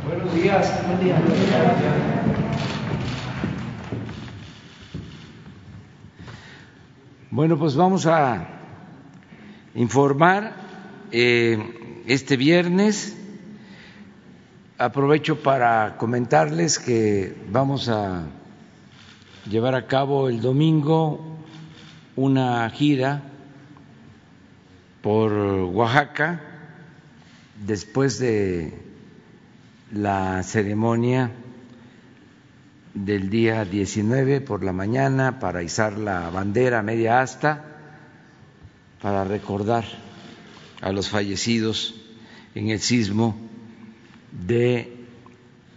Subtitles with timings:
[0.00, 0.86] Buenos días.
[0.86, 1.22] Buen día.
[7.30, 8.48] Bueno, pues vamos a
[9.74, 10.54] informar
[11.12, 13.16] eh, este viernes.
[14.78, 18.24] Aprovecho para comentarles que vamos a
[19.48, 21.38] llevar a cabo el domingo
[22.16, 23.22] una gira
[25.02, 26.40] por Oaxaca
[27.64, 28.91] después de
[29.92, 31.30] la ceremonia
[32.94, 37.64] del día 19 por la mañana para izar la bandera media asta,
[39.02, 39.84] para recordar
[40.80, 41.94] a los fallecidos
[42.54, 43.36] en el sismo
[44.46, 44.96] de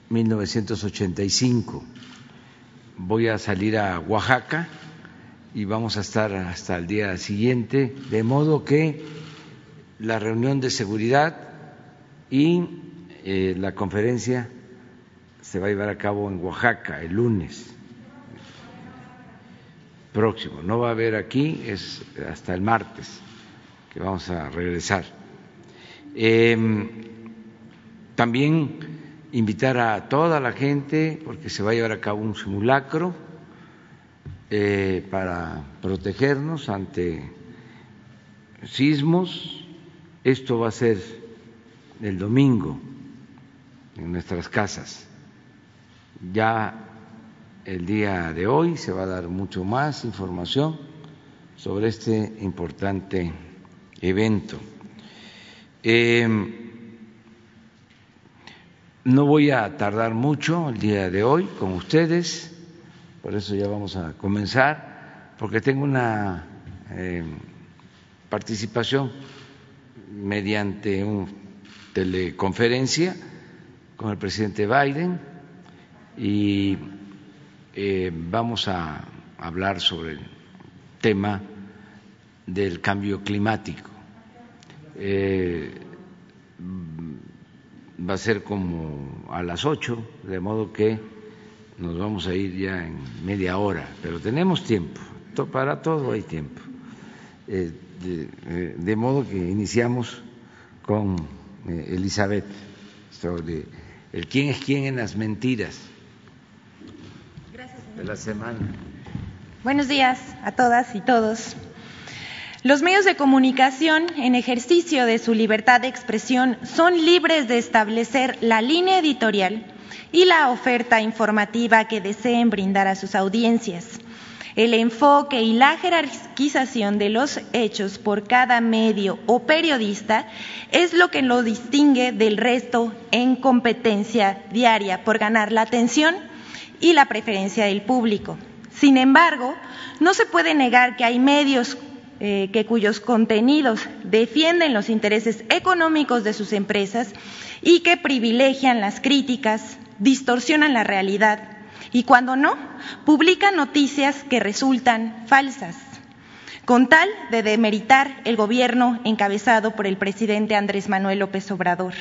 [0.10, 1.84] 1985.
[2.98, 4.70] Voy a salir a Oaxaca
[5.54, 9.04] y vamos a estar hasta el día siguiente, de modo que
[10.00, 11.36] la reunión de seguridad
[12.30, 12.85] y
[13.28, 14.48] eh, la conferencia
[15.42, 17.74] se va a llevar a cabo en Oaxaca el lunes
[20.14, 20.62] próximo.
[20.62, 23.20] No va a haber aquí, es hasta el martes
[23.92, 25.06] que vamos a regresar.
[26.14, 26.56] Eh,
[28.14, 28.78] también
[29.32, 33.16] invitar a toda la gente, porque se va a llevar a cabo un simulacro
[34.52, 37.28] eh, para protegernos ante
[38.64, 39.66] sismos.
[40.24, 41.00] Esto va a ser
[42.04, 42.80] el domingo
[43.98, 45.08] en nuestras casas.
[46.34, 46.74] Ya
[47.66, 50.78] el día de hoy se va a dar mucho más información
[51.56, 53.32] sobre este importante
[54.02, 54.60] evento.
[55.84, 56.28] Eh,
[59.04, 62.52] no voy a tardar mucho el día de hoy con ustedes,
[63.22, 66.46] por eso ya vamos a comenzar, porque tengo una
[66.92, 67.24] eh,
[68.30, 69.12] participación
[70.12, 71.28] mediante una
[71.94, 73.16] teleconferencia
[73.96, 75.20] con el presidente Biden
[76.18, 76.78] y
[77.74, 79.04] eh, vamos a
[79.38, 80.20] hablar sobre el
[81.02, 81.42] tema
[82.46, 83.90] del cambio climático.
[84.96, 85.74] Eh,
[87.98, 91.00] va a ser como a las ocho, de modo que
[91.78, 95.02] nos vamos a ir ya en media hora, pero tenemos tiempo,
[95.52, 96.62] para todo hay tiempo.
[97.48, 100.22] Eh, de, de, modo que iniciamos
[100.86, 101.16] con
[101.68, 102.46] Elizabeth
[103.10, 103.66] sobre
[104.14, 105.80] el quién es quién en las mentiras
[107.54, 108.60] Gracias, de la semana.
[109.64, 111.56] Buenos días a todas y todos.
[112.64, 118.38] Los medios de comunicación, en ejercicio de su libertad de expresión, son libres de establecer
[118.42, 119.66] la línea editorial
[120.12, 124.00] y la oferta informativa que deseen brindar a sus audiencias.
[124.56, 130.28] El enfoque y la jerarquización de los hechos por cada medio o periodista
[130.72, 136.16] es lo que lo distingue del resto en competencia diaria por ganar la atención
[136.80, 138.38] y la preferencia del público.
[138.72, 139.56] Sin embargo,
[140.00, 141.78] no se puede negar que hay medios
[142.22, 147.12] eh, que cuyos contenidos defienden los intereses económicos de sus empresas
[147.62, 151.55] y que privilegian las críticas, distorsionan la realidad
[151.96, 152.58] y cuando no,
[153.06, 155.78] publican noticias que resultan falsas,
[156.66, 161.94] con tal de demeritar el gobierno encabezado por el presidente Andrés Manuel López Obrador.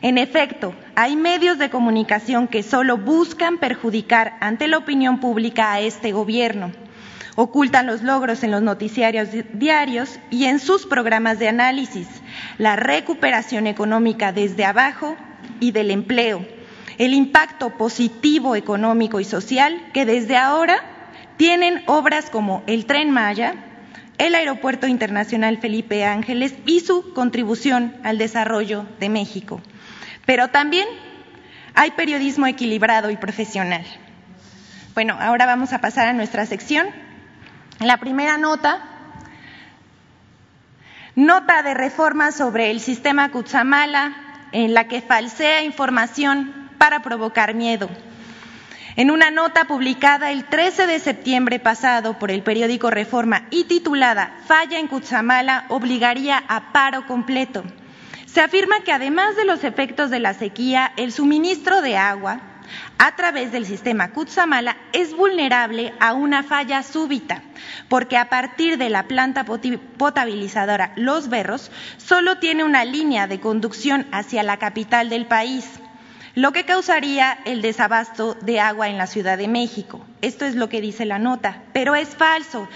[0.00, 5.80] En efecto, hay medios de comunicación que solo buscan perjudicar ante la opinión pública a
[5.80, 6.72] este gobierno.
[7.36, 12.08] Ocultan los logros en los noticiarios diarios y en sus programas de análisis,
[12.56, 15.18] la recuperación económica desde abajo
[15.60, 16.46] y del empleo,
[17.04, 20.80] el impacto positivo económico y social que desde ahora
[21.36, 23.56] tienen obras como el Tren Maya,
[24.18, 29.60] el Aeropuerto Internacional Felipe Ángeles y su contribución al desarrollo de México.
[30.26, 30.86] Pero también
[31.74, 33.84] hay periodismo equilibrado y profesional.
[34.94, 36.86] Bueno, ahora vamos a pasar a nuestra sección.
[37.80, 38.80] La primera nota,
[41.16, 44.14] nota de reforma sobre el sistema Cutzamala,
[44.52, 47.88] en la que falsea información para provocar miedo.
[48.96, 54.34] En una nota publicada el 13 de septiembre pasado por el periódico Reforma y titulada
[54.48, 57.62] Falla en Cutzamala obligaría a paro completo,
[58.26, 62.40] se afirma que además de los efectos de la sequía, el suministro de agua
[62.98, 67.42] a través del sistema Kutsamala es vulnerable a una falla súbita,
[67.88, 74.08] porque a partir de la planta potabilizadora Los Berros solo tiene una línea de conducción
[74.10, 75.78] hacia la capital del país
[76.34, 80.04] lo que causaría el desabasto de agua en la Ciudad de México.
[80.22, 82.68] Esto es lo que dice la nota, pero es falso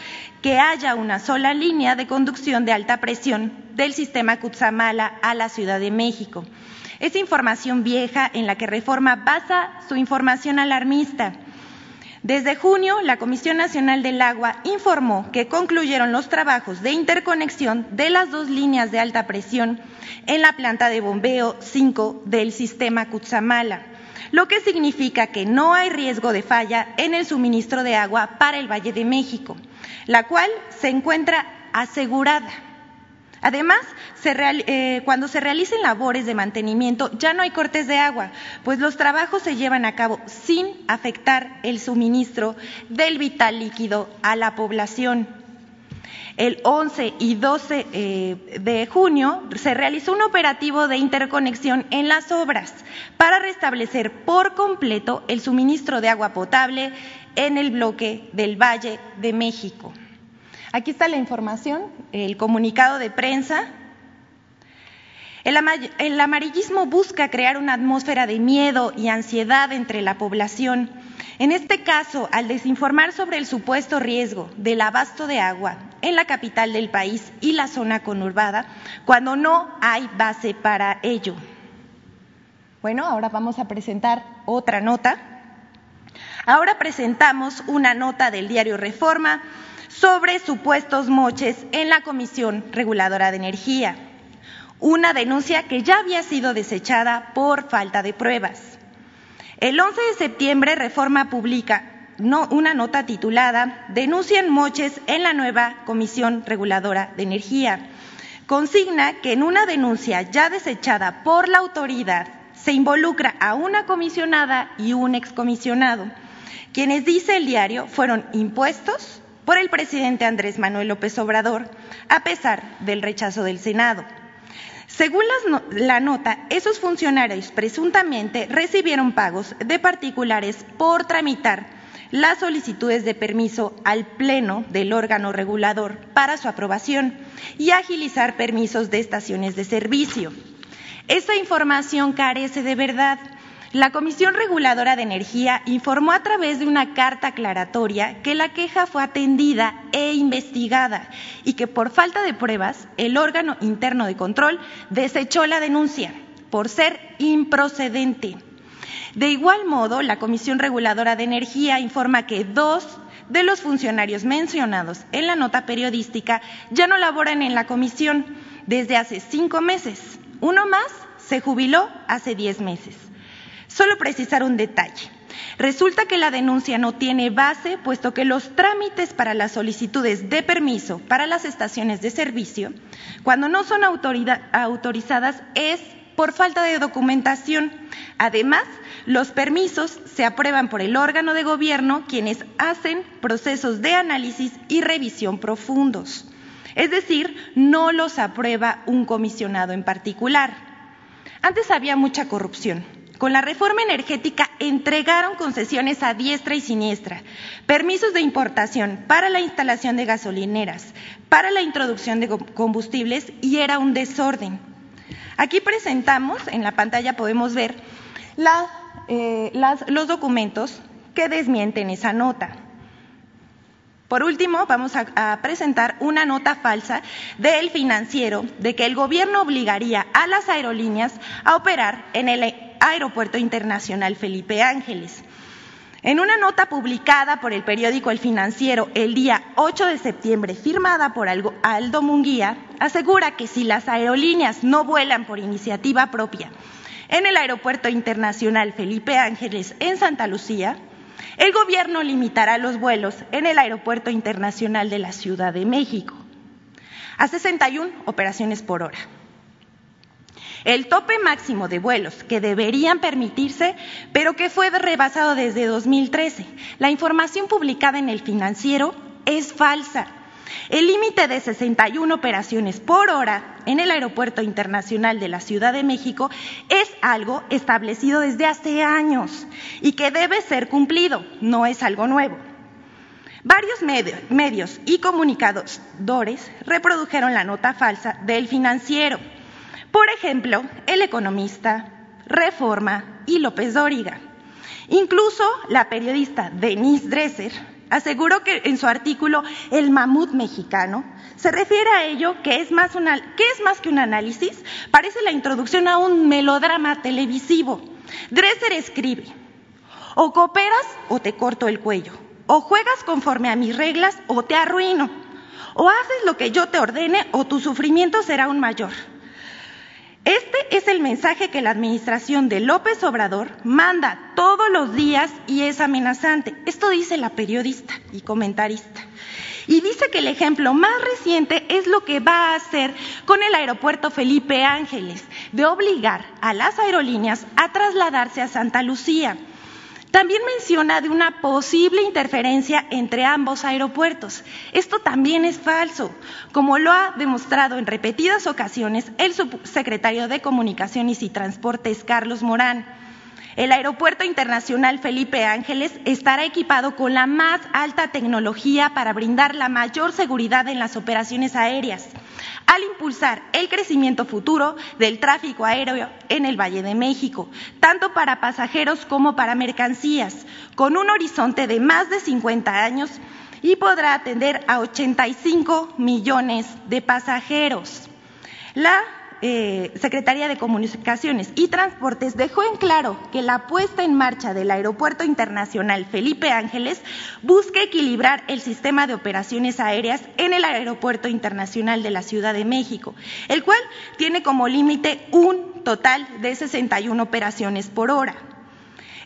[0.42, 5.48] que haya una sola línea de conducción de alta presión del sistema Cutzamala a la
[5.48, 6.44] Ciudad de México.
[7.00, 11.32] Es información vieja en la que Reforma basa su información alarmista.
[12.26, 18.10] Desde junio, la Comisión Nacional del Agua informó que concluyeron los trabajos de interconexión de
[18.10, 19.78] las dos líneas de alta presión
[20.26, 23.86] en la planta de bombeo 5 del sistema Cutzamala,
[24.32, 28.58] lo que significa que no hay riesgo de falla en el suministro de agua para
[28.58, 29.56] el Valle de México,
[30.06, 30.50] la cual
[30.80, 32.65] se encuentra asegurada.
[33.46, 33.78] Además,
[34.24, 38.32] eh, cuando se realicen labores de mantenimiento ya no hay cortes de agua,
[38.64, 42.56] pues los trabajos se llevan a cabo sin afectar el suministro
[42.88, 45.28] del vital líquido a la población.
[46.36, 52.32] El 11 y 12 eh, de junio se realizó un operativo de interconexión en las
[52.32, 52.74] obras
[53.16, 56.90] para restablecer por completo el suministro de agua potable
[57.36, 59.92] en el bloque del Valle de México.
[60.76, 63.64] Aquí está la información, el comunicado de prensa.
[65.42, 70.90] El, amarillismo busca crear una atmósfera de miedo y ansiedad entre la población.
[71.38, 76.26] En este caso, al desinformar sobre el supuesto riesgo del abasto de agua en la
[76.26, 78.66] capital del país y la zona conurbada,
[79.06, 81.36] cuando no hay base para ello.
[82.82, 85.35] Bueno, ahora vamos a presentar otra nota.
[86.48, 89.42] Ahora presentamos una nota del diario Reforma
[89.88, 93.96] sobre supuestos moches en la Comisión Reguladora de Energía,
[94.78, 98.78] una denuncia que ya había sido desechada por falta de pruebas.
[99.58, 101.82] El 11 de septiembre, Reforma publica
[102.18, 107.88] una nota titulada Denuncian moches en la nueva Comisión Reguladora de Energía.
[108.46, 114.70] Consigna que en una denuncia ya desechada por la autoridad se involucra a una comisionada
[114.78, 116.08] y un excomisionado,
[116.72, 121.70] quienes, dice el diario, fueron impuestos por el presidente Andrés Manuel López Obrador,
[122.08, 124.04] a pesar del rechazo del Senado.
[124.86, 125.24] Según
[125.72, 131.66] la nota, esos funcionarios presuntamente recibieron pagos de particulares por tramitar
[132.10, 137.18] las solicitudes de permiso al Pleno del órgano regulador para su aprobación
[137.58, 140.32] y agilizar permisos de estaciones de servicio.
[141.08, 143.18] Esta información carece de verdad
[143.76, 148.86] la Comisión Reguladora de Energía informó a través de una carta aclaratoria que la queja
[148.86, 151.10] fue atendida e investigada
[151.44, 154.58] y que por falta de pruebas el órgano interno de control
[154.88, 156.14] desechó la denuncia
[156.48, 158.38] por ser improcedente.
[159.14, 162.98] De igual modo, la Comisión Reguladora de Energía informa que dos
[163.28, 166.40] de los funcionarios mencionados en la nota periodística
[166.70, 168.24] ya no laboran en la comisión
[168.66, 170.18] desde hace cinco meses.
[170.40, 170.86] Uno más
[171.18, 173.05] se jubiló hace diez meses.
[173.68, 175.10] Solo precisar un detalle.
[175.58, 180.42] Resulta que la denuncia no tiene base, puesto que los trámites para las solicitudes de
[180.42, 182.72] permiso para las estaciones de servicio,
[183.22, 185.80] cuando no son autorizadas, es
[186.14, 187.72] por falta de documentación.
[188.18, 188.64] Además,
[189.04, 194.80] los permisos se aprueban por el órgano de gobierno, quienes hacen procesos de análisis y
[194.80, 196.26] revisión profundos.
[196.74, 200.54] Es decir, no los aprueba un comisionado en particular.
[201.42, 207.22] Antes había mucha corrupción con la reforma energética entregaron concesiones a diestra y siniestra,
[207.66, 210.92] permisos de importación para la instalación de gasolineras,
[211.28, 214.58] para la introducción de combustibles y era un desorden.
[215.36, 217.74] Aquí presentamos, en la pantalla podemos ver
[219.08, 219.52] eh,
[219.88, 220.80] los documentos
[221.14, 222.56] que desmienten esa nota.
[224.08, 227.02] Por último, vamos a, presentar una nota falsa
[227.38, 231.12] del financiero de que el gobierno obligaría a las aerolíneas
[231.44, 232.44] a operar en el
[232.80, 235.22] Aeropuerto Internacional Felipe Ángeles.
[236.02, 241.14] En una nota publicada por el periódico El Financiero el día 8 de septiembre, firmada
[241.14, 246.50] por Aldo Munguía, asegura que si las aerolíneas no vuelan por iniciativa propia
[247.08, 250.76] en el Aeropuerto Internacional Felipe Ángeles en Santa Lucía,
[251.38, 256.14] el gobierno limitará los vuelos en el Aeropuerto Internacional de la Ciudad de México
[257.18, 258.98] a 61 operaciones por hora.
[260.66, 263.76] El tope máximo de vuelos que deberían permitirse,
[264.12, 266.44] pero que fue rebasado desde 2013.
[266.80, 268.92] La información publicada en el financiero
[269.26, 270.08] es falsa.
[270.68, 275.84] El límite de 61 operaciones por hora en el Aeropuerto Internacional de la Ciudad de
[275.84, 276.30] México
[276.68, 279.46] es algo establecido desde hace años
[279.80, 282.38] y que debe ser cumplido, no es algo nuevo.
[283.44, 283.82] Varios
[284.30, 289.20] medios y comunicadores reprodujeron la nota falsa del financiero.
[289.96, 291.88] Por ejemplo, El Economista,
[292.26, 294.20] Reforma y López Dóriga.
[294.88, 297.50] Incluso la periodista Denise Dresser
[297.88, 301.02] aseguró que en su artículo El mamut mexicano
[301.36, 306.28] se refiere a ello que es más, que un análisis, parece la introducción a un
[306.28, 307.80] melodrama televisivo.
[308.28, 309.24] Dresser escribe,
[310.14, 312.12] o cooperas o te corto el cuello,
[312.46, 315.08] o juegas conforme a mis reglas o te arruino,
[315.72, 318.92] o haces lo que yo te ordene o tu sufrimiento será aún mayor.
[320.26, 325.62] Este es el mensaje que la administración de López Obrador manda todos los días y
[325.62, 326.52] es amenazante.
[326.66, 329.02] Esto dice la periodista y comentarista.
[329.68, 332.92] Y dice que el ejemplo más reciente es lo que va a hacer
[333.24, 339.36] con el aeropuerto Felipe Ángeles, de obligar a las aerolíneas a trasladarse a Santa Lucía.
[340.10, 344.44] También menciona de una posible interferencia entre ambos aeropuertos.
[344.72, 346.10] Esto también es falso,
[346.52, 352.95] como lo ha demostrado en repetidas ocasiones el subsecretario de Comunicaciones y Transportes, Carlos Morán.
[353.56, 359.70] El Aeropuerto Internacional Felipe Ángeles estará equipado con la más alta tecnología para brindar la
[359.70, 362.10] mayor seguridad en las operaciones aéreas
[362.66, 367.48] al impulsar el crecimiento futuro del tráfico aéreo en el Valle de México,
[367.80, 370.44] tanto para pasajeros como para mercancías,
[370.74, 373.10] con un horizonte de más de 50 años
[373.62, 378.10] y podrá atender a 85 millones de pasajeros.
[378.74, 379.00] La
[379.42, 384.70] eh, Secretaría de Comunicaciones y Transportes dejó en claro que la puesta en marcha del
[384.70, 387.02] Aeropuerto Internacional Felipe Ángeles
[387.42, 392.64] busca equilibrar el sistema de operaciones aéreas en el Aeropuerto Internacional de la Ciudad de
[392.64, 393.14] México,
[393.48, 393.78] el cual
[394.16, 398.55] tiene como límite un total de 61 operaciones por hora.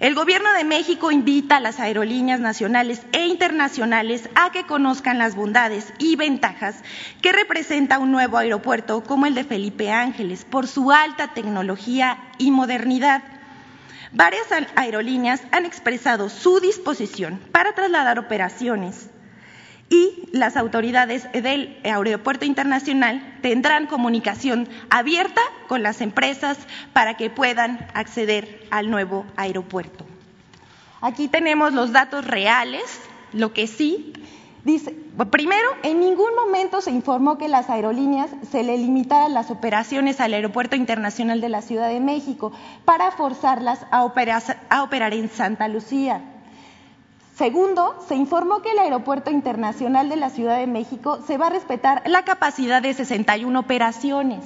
[0.01, 5.37] El Gobierno de México invita a las aerolíneas nacionales e internacionales a que conozcan las
[5.37, 6.83] bondades y ventajas
[7.21, 12.51] que representa un nuevo aeropuerto como el de Felipe Ángeles por su alta tecnología y
[12.51, 13.23] modernidad.
[14.11, 19.11] Varias aerolíneas han expresado su disposición para trasladar operaciones
[19.91, 26.57] y las autoridades del Aeropuerto Internacional tendrán comunicación abierta con las empresas
[26.93, 30.07] para que puedan acceder al nuevo aeropuerto.
[31.01, 32.83] Aquí tenemos los datos reales,
[33.33, 34.13] lo que sí
[34.65, 34.95] dice,
[35.31, 40.35] primero, en ningún momento se informó que las aerolíneas se le limitaran las operaciones al
[40.35, 42.53] Aeropuerto Internacional de la Ciudad de México
[42.85, 46.23] para forzarlas a operar, a operar en Santa Lucía.
[47.41, 51.49] Segundo, se informó que el Aeropuerto Internacional de la Ciudad de México se va a
[51.49, 54.45] respetar la capacidad de 61 operaciones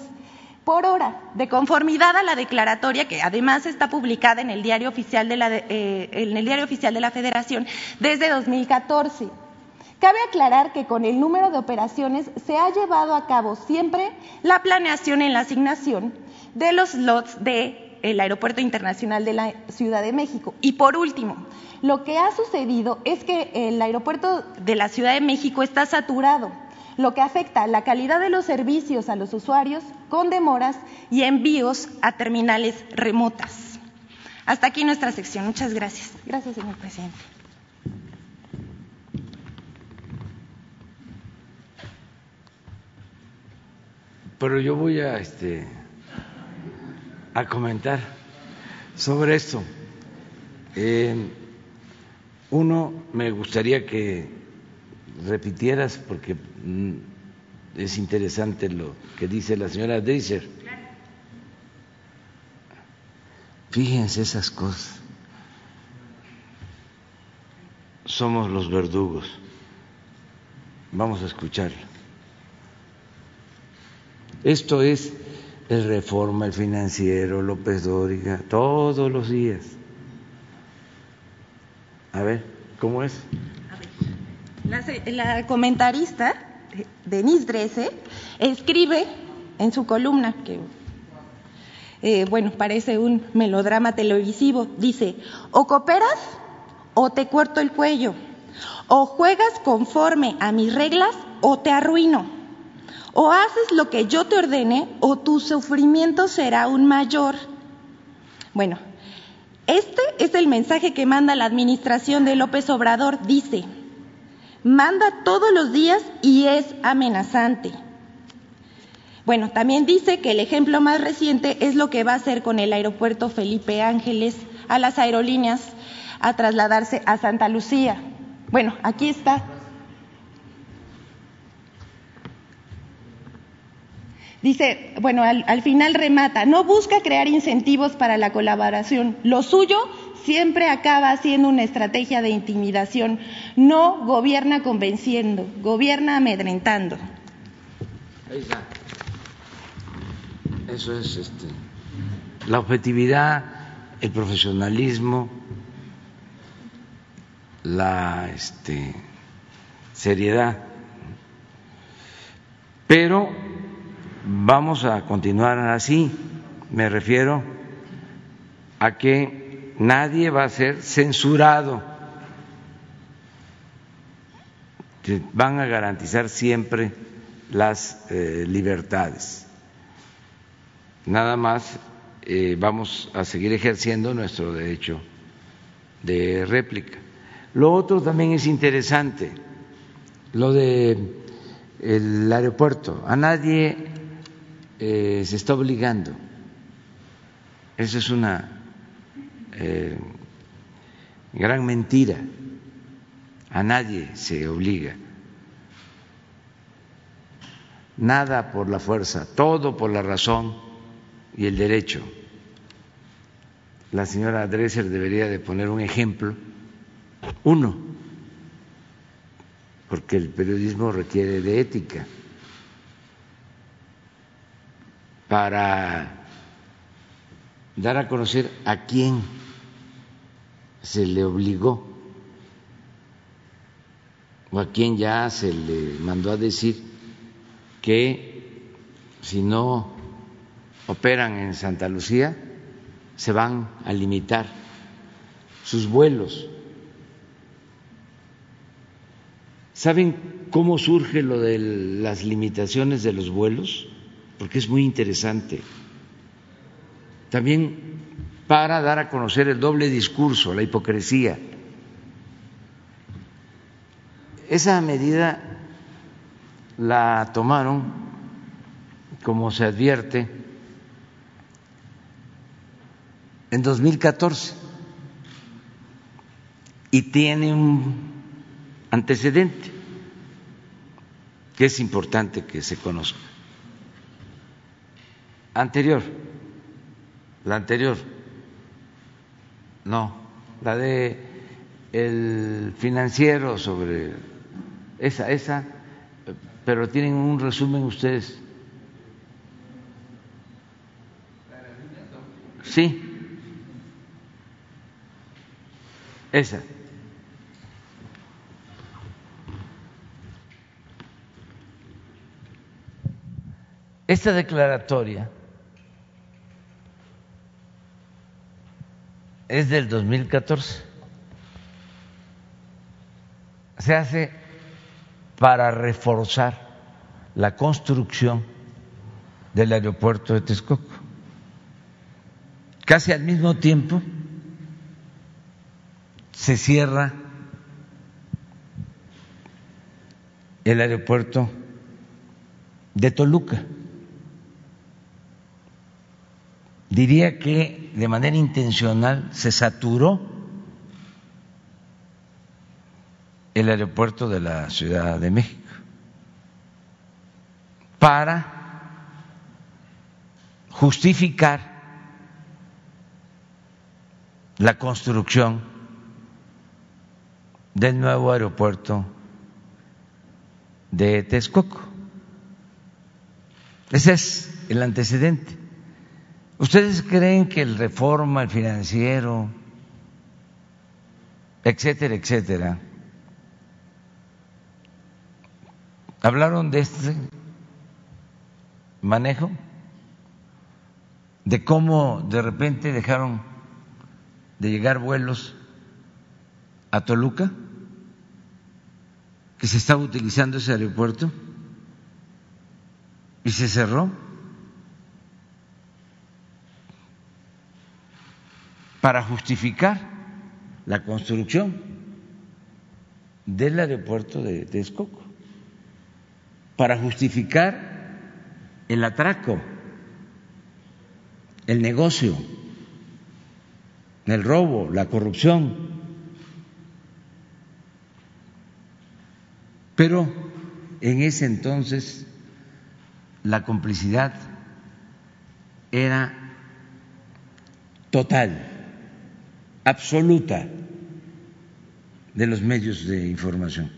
[0.62, 5.28] por hora, de conformidad a la declaratoria que además está publicada en el Diario Oficial
[5.28, 7.66] de la, eh, en el Diario Oficial de Federación
[7.98, 9.28] desde 2014.
[9.98, 14.12] Cabe aclarar que con el número de operaciones se ha llevado a cabo siempre
[14.44, 16.14] la planeación en la asignación
[16.54, 17.42] de los lots
[18.08, 20.54] del Aeropuerto Internacional de la Ciudad de México.
[20.60, 21.46] Y por último,
[21.80, 26.52] lo que ha sucedido es que el aeropuerto de la Ciudad de México está saturado,
[26.98, 30.76] lo que afecta la calidad de los servicios a los usuarios con demoras
[31.10, 33.78] y envíos a terminales remotas.
[34.44, 35.46] Hasta aquí nuestra sección.
[35.46, 36.12] Muchas gracias.
[36.26, 37.16] Gracias, señor presidente.
[44.38, 45.66] Pero yo voy a, este,
[47.34, 48.00] a comentar
[48.96, 49.62] sobre esto.
[50.76, 51.14] Eh,
[52.50, 54.28] uno, me gustaría que
[55.26, 56.94] repitieras, porque mm,
[57.76, 60.48] es interesante lo que dice la señora Dreiser.
[63.70, 65.00] Fíjense esas cosas.
[68.04, 69.28] Somos los verdugos.
[70.92, 71.76] Vamos a escucharlo.
[74.44, 75.12] Esto es
[75.68, 79.64] el Reforma, el Financiero, López Dóriga, todos los días.
[82.12, 82.44] A ver,
[82.78, 83.18] ¿cómo es?
[85.06, 86.34] La, comentarista,
[87.04, 87.90] Denise Drese,
[88.38, 89.06] escribe
[89.58, 90.60] en su columna, que
[92.02, 95.16] eh, bueno, parece un melodrama televisivo, dice,
[95.50, 96.18] o cooperas
[96.94, 98.14] o te corto el cuello,
[98.88, 102.33] o juegas conforme a mis reglas o te arruino,
[103.14, 107.36] o haces lo que yo te ordene o tu sufrimiento será aún mayor.
[108.52, 108.78] Bueno,
[109.66, 113.24] este es el mensaje que manda la administración de López Obrador.
[113.26, 113.64] Dice,
[114.64, 117.72] manda todos los días y es amenazante.
[119.24, 122.58] Bueno, también dice que el ejemplo más reciente es lo que va a hacer con
[122.58, 124.36] el aeropuerto Felipe Ángeles
[124.68, 125.62] a las aerolíneas
[126.20, 127.96] a trasladarse a Santa Lucía.
[128.50, 129.42] Bueno, aquí está.
[134.44, 139.16] Dice, bueno, al, al, final remata, no busca crear incentivos para la colaboración.
[139.22, 139.78] Lo suyo
[140.22, 143.20] siempre acaba siendo una estrategia de intimidación.
[143.56, 146.98] No gobierna convenciendo, gobierna amedrentando.
[148.30, 148.60] Ahí está.
[150.70, 151.46] Eso es este,
[152.46, 153.44] la objetividad,
[154.02, 155.30] el profesionalismo,
[157.62, 158.94] la este,
[159.94, 160.58] seriedad.
[162.86, 163.53] Pero
[164.24, 166.10] vamos a continuar así.
[166.70, 167.42] Me refiero
[168.78, 171.82] a que nadie va a ser censurado.
[175.32, 176.92] Van a garantizar siempre
[177.50, 179.46] las eh, libertades.
[181.06, 181.78] Nada más
[182.22, 185.00] eh, vamos a seguir ejerciendo nuestro derecho
[186.02, 186.98] de réplica.
[187.52, 189.30] Lo otro también es interesante,
[190.32, 191.22] lo de
[191.80, 193.04] el aeropuerto.
[193.06, 193.93] A nadie
[194.78, 196.12] eh, se está obligando.
[197.76, 198.62] Esa es una
[199.52, 199.98] eh,
[201.32, 202.18] gran mentira.
[203.50, 204.96] A nadie se obliga.
[207.96, 210.56] Nada por la fuerza, todo por la razón
[211.36, 212.02] y el derecho.
[213.92, 216.34] La señora Dresser debería de poner un ejemplo,
[217.44, 217.76] uno,
[219.88, 222.04] porque el periodismo requiere de ética
[225.34, 226.26] para
[227.74, 229.20] dar a conocer a quién
[230.80, 231.84] se le obligó
[234.52, 236.80] o a quién ya se le mandó a decir
[237.82, 238.62] que
[239.22, 239.90] si no
[240.86, 242.36] operan en Santa Lucía
[243.16, 244.46] se van a limitar
[245.64, 246.46] sus vuelos.
[249.72, 253.88] ¿Saben cómo surge lo de las limitaciones de los vuelos?
[254.38, 255.62] Porque es muy interesante.
[257.30, 257.94] También
[258.46, 261.38] para dar a conocer el doble discurso, la hipocresía.
[264.48, 265.58] Esa medida
[266.76, 267.92] la tomaron,
[269.22, 270.28] como se advierte,
[273.50, 274.54] en 2014
[276.90, 278.12] y tiene un
[278.90, 279.72] antecedente
[281.56, 283.33] que es importante que se conozca.
[285.54, 286.02] Anterior,
[287.44, 287.96] la anterior,
[289.84, 290.14] no,
[290.62, 291.18] la de
[291.92, 294.14] el financiero sobre
[294.98, 295.64] esa, esa,
[296.64, 298.38] pero tienen un resumen ustedes.
[302.64, 303.00] Sí,
[306.34, 306.60] Esa.
[314.08, 315.30] Esta declaratoria
[319.58, 320.82] es del 2014.
[323.78, 324.32] Se hace
[325.38, 326.58] para reforzar
[327.36, 328.44] la construcción
[329.52, 330.88] del aeropuerto de Texcoco.
[332.84, 334.02] Casi al mismo tiempo
[336.32, 337.12] se cierra
[340.64, 341.48] el aeropuerto
[342.94, 343.62] de Toluca.
[346.94, 350.20] Diría que de manera intencional se saturó
[353.52, 355.72] el aeropuerto de la Ciudad de México
[357.98, 358.46] para
[360.70, 361.82] justificar
[364.58, 365.62] la construcción
[367.74, 369.04] del nuevo aeropuerto
[370.92, 371.80] de Texcoco.
[373.90, 375.63] Ese es el antecedente.
[376.64, 379.50] ¿Ustedes creen que el reforma, el financiero,
[381.62, 382.78] etcétera, etcétera,
[386.22, 387.14] hablaron de este
[389.02, 389.50] manejo?
[391.44, 393.42] ¿De cómo de repente dejaron
[394.58, 395.54] de llegar vuelos
[396.90, 397.50] a Toluca?
[399.58, 401.30] que se estaba utilizando ese aeropuerto
[403.44, 404.23] y se cerró
[409.04, 410.00] para justificar
[410.86, 411.74] la construcción
[413.44, 415.22] del aeropuerto de Texcoco
[416.78, 417.78] para justificar
[418.88, 419.60] el atraco,
[421.66, 422.34] el negocio,
[424.24, 425.76] el robo, la corrupción.
[429.96, 430.32] Pero
[431.02, 432.26] en ese entonces
[433.42, 434.32] la complicidad
[435.92, 436.32] era
[438.10, 438.73] total,
[439.84, 440.66] absoluta
[442.34, 443.90] de los medios de información.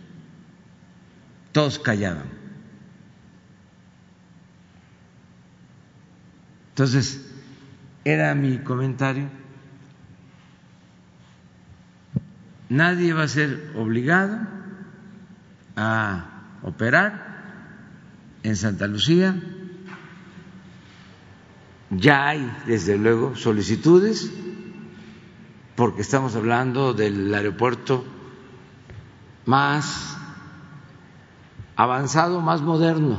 [1.53, 2.27] Todos callaban.
[6.71, 7.25] Entonces,
[8.05, 9.31] era mi comentario.
[12.69, 14.39] Nadie va a ser obligado
[15.77, 17.37] a operar
[18.43, 19.41] en Santa Lucía.
[21.91, 24.31] Ya hay, desde luego, solicitudes,
[25.77, 28.05] porque estamos hablando del aeropuerto
[29.45, 30.17] más
[31.77, 33.19] avanzado, más moderno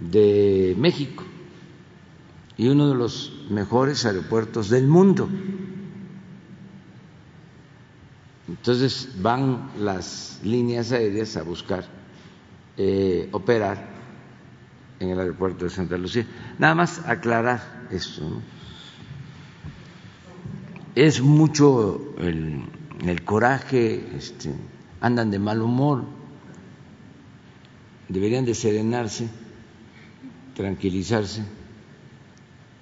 [0.00, 1.22] de México
[2.56, 5.28] y uno de los mejores aeropuertos del mundo.
[8.48, 11.84] Entonces van las líneas aéreas a buscar
[12.76, 13.90] eh, operar
[14.98, 16.26] en el aeropuerto de Santa Lucía.
[16.58, 18.22] Nada más aclarar esto.
[20.94, 24.52] Es mucho el, coraje, este,
[25.00, 26.04] andan de mal humor,
[28.08, 29.28] deberían de serenarse,
[30.54, 31.44] tranquilizarse,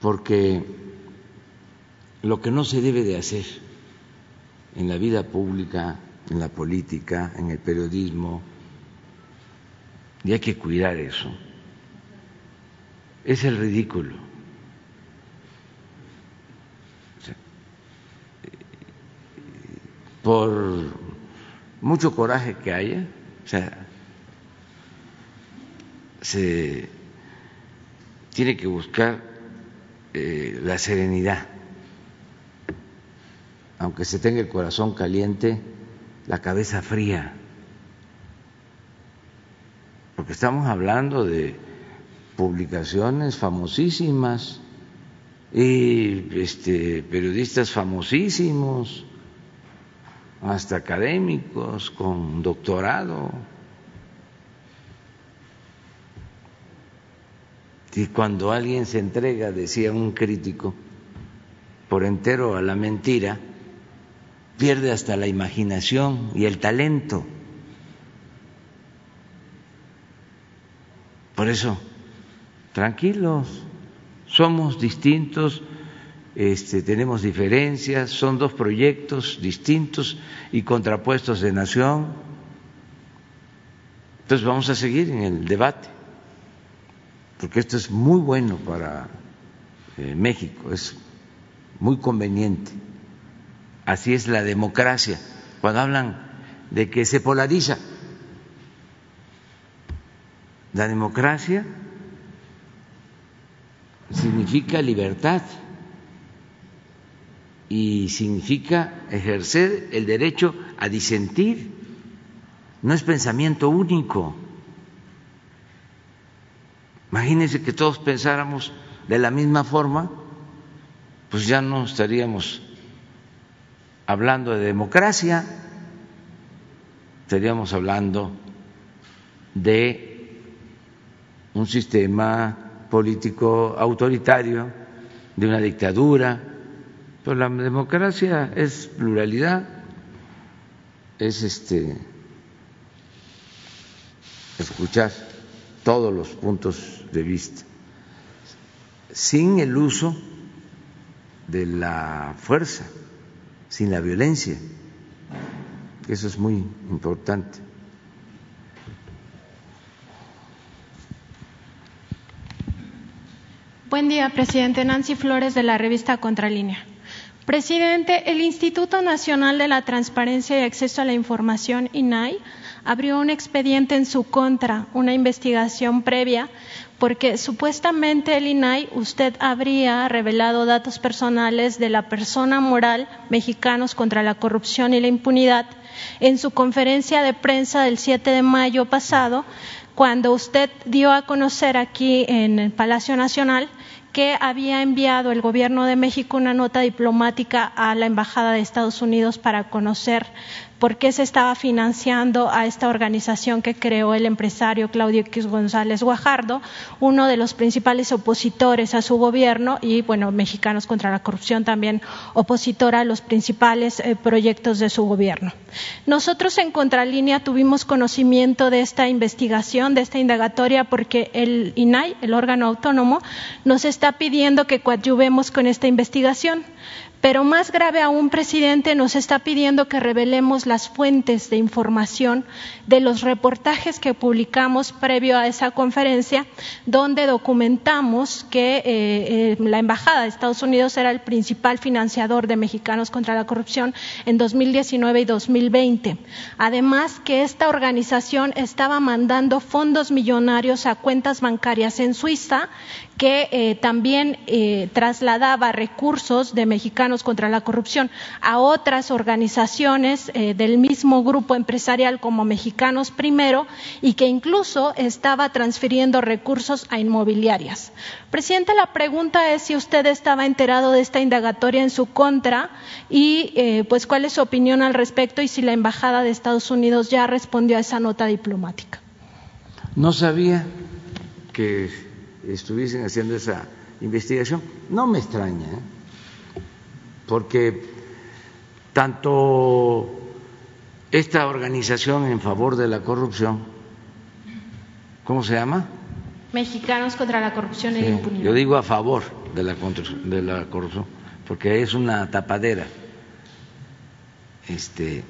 [0.00, 0.64] porque
[2.22, 3.44] lo que no se debe de hacer
[4.74, 8.40] en la vida pública, en la política, en el periodismo,
[10.24, 11.30] y hay que cuidar eso,
[13.24, 14.27] es el ridículo.
[20.28, 20.84] Por
[21.80, 23.06] mucho coraje que haya,
[23.46, 23.86] o sea,
[26.20, 26.86] se
[28.34, 29.22] tiene que buscar
[30.12, 31.46] eh, la serenidad,
[33.78, 35.62] aunque se tenga el corazón caliente,
[36.26, 37.32] la cabeza fría,
[40.14, 41.56] porque estamos hablando de
[42.36, 44.60] publicaciones famosísimas
[45.54, 49.07] y este, periodistas famosísimos
[50.42, 53.30] hasta académicos con doctorado.
[57.94, 60.72] Y cuando alguien se entrega, decía un crítico,
[61.88, 63.40] por entero a la mentira,
[64.56, 67.26] pierde hasta la imaginación y el talento.
[71.34, 71.76] Por eso,
[72.72, 73.64] tranquilos,
[74.26, 75.62] somos distintos
[76.38, 80.20] este, tenemos diferencias, son dos proyectos distintos
[80.52, 82.12] y contrapuestos de nación.
[84.22, 85.88] Entonces vamos a seguir en el debate,
[87.40, 89.08] porque esto es muy bueno para
[89.96, 90.96] eh, México, es
[91.80, 92.70] muy conveniente.
[93.84, 95.18] Así es la democracia.
[95.60, 96.22] Cuando hablan
[96.70, 97.78] de que se polariza,
[100.72, 101.66] la democracia
[104.12, 105.42] significa libertad
[107.68, 111.70] y significa ejercer el derecho a disentir.
[112.82, 114.34] No es pensamiento único.
[117.10, 118.72] Imagínense que todos pensáramos
[119.08, 120.10] de la misma forma,
[121.30, 122.62] pues ya no estaríamos
[124.06, 125.44] hablando de democracia,
[127.22, 128.32] estaríamos hablando
[129.54, 130.40] de
[131.54, 132.56] un sistema
[132.90, 134.70] político autoritario,
[135.36, 136.47] de una dictadura,
[137.28, 139.68] pues la democracia es pluralidad,
[141.18, 141.94] es este
[144.58, 145.12] escuchar
[145.84, 147.64] todos los puntos de vista,
[149.12, 150.16] sin el uso
[151.48, 152.84] de la fuerza,
[153.68, 154.56] sin la violencia.
[156.08, 156.54] Eso es muy
[156.88, 157.58] importante.
[163.90, 164.82] Buen día, presidente.
[164.86, 166.86] Nancy Flores de la revista Contralínea.
[167.48, 172.36] Presidente, el Instituto Nacional de la Transparencia y Acceso a la Información, INAI,
[172.84, 176.50] abrió un expediente en su contra, una investigación previa,
[176.98, 184.22] porque supuestamente el INAI usted habría revelado datos personales de la persona moral Mexicanos contra
[184.22, 185.64] la Corrupción y la Impunidad
[186.20, 189.46] en su conferencia de prensa del 7 de mayo pasado,
[189.94, 193.70] cuando usted dio a conocer aquí en el Palacio Nacional
[194.18, 199.00] que había enviado el gobierno de México una nota diplomática a la Embajada de Estados
[199.00, 200.26] Unidos para conocer
[200.78, 206.02] por qué se estaba financiando a esta organización que creó el empresario Claudio X González
[206.02, 206.62] Guajardo,
[207.00, 212.00] uno de los principales opositores a su gobierno y, bueno, Mexicanos contra la Corrupción también
[212.34, 215.52] opositora a los principales eh, proyectos de su gobierno.
[216.06, 222.34] Nosotros en Contralínea tuvimos conocimiento de esta investigación, de esta indagatoria, porque el INAI, el
[222.34, 223.20] órgano autónomo,
[223.64, 226.64] nos está pidiendo que coadyuvemos con esta investigación.
[227.20, 232.44] Pero más grave aún, presidente, nos está pidiendo que revelemos las fuentes de información
[232.86, 236.46] de los reportajes que publicamos previo a esa conferencia,
[236.86, 242.56] donde documentamos que eh, eh, la Embajada de Estados Unidos era el principal financiador de
[242.56, 246.18] Mexicanos contra la Corrupción en 2019 y 2020.
[246.56, 252.68] Además, que esta organización estaba mandando fondos millonarios a cuentas bancarias en Suiza
[253.18, 260.54] que eh, también eh, trasladaba recursos de Mexicanos contra la Corrupción a otras organizaciones eh,
[260.54, 263.66] del mismo grupo empresarial como Mexicanos Primero
[264.00, 267.92] y que incluso estaba transfiriendo recursos a inmobiliarias.
[268.30, 272.70] Presidente, la pregunta es si usted estaba enterado de esta indagatoria en su contra
[273.10, 277.10] y pues cuál es su opinión al respecto y si la Embajada de Estados Unidos
[277.10, 279.00] ya respondió a esa nota diplomática.
[279.96, 280.64] No sabía
[281.52, 282.07] que
[282.52, 283.64] estuviesen haciendo esa
[284.00, 284.62] investigación.
[284.90, 285.80] No me extraña, ¿eh?
[287.26, 287.82] porque
[288.92, 290.08] tanto
[291.10, 293.60] esta organización en favor de la corrupción,
[295.24, 295.86] ¿cómo se llama?
[296.52, 298.44] Mexicanos contra la corrupción y la impunidad.
[298.44, 299.22] Yo digo a favor
[299.54, 301.04] de la, de la corrupción,
[301.46, 302.86] porque es una tapadera.
[304.66, 305.24] Este,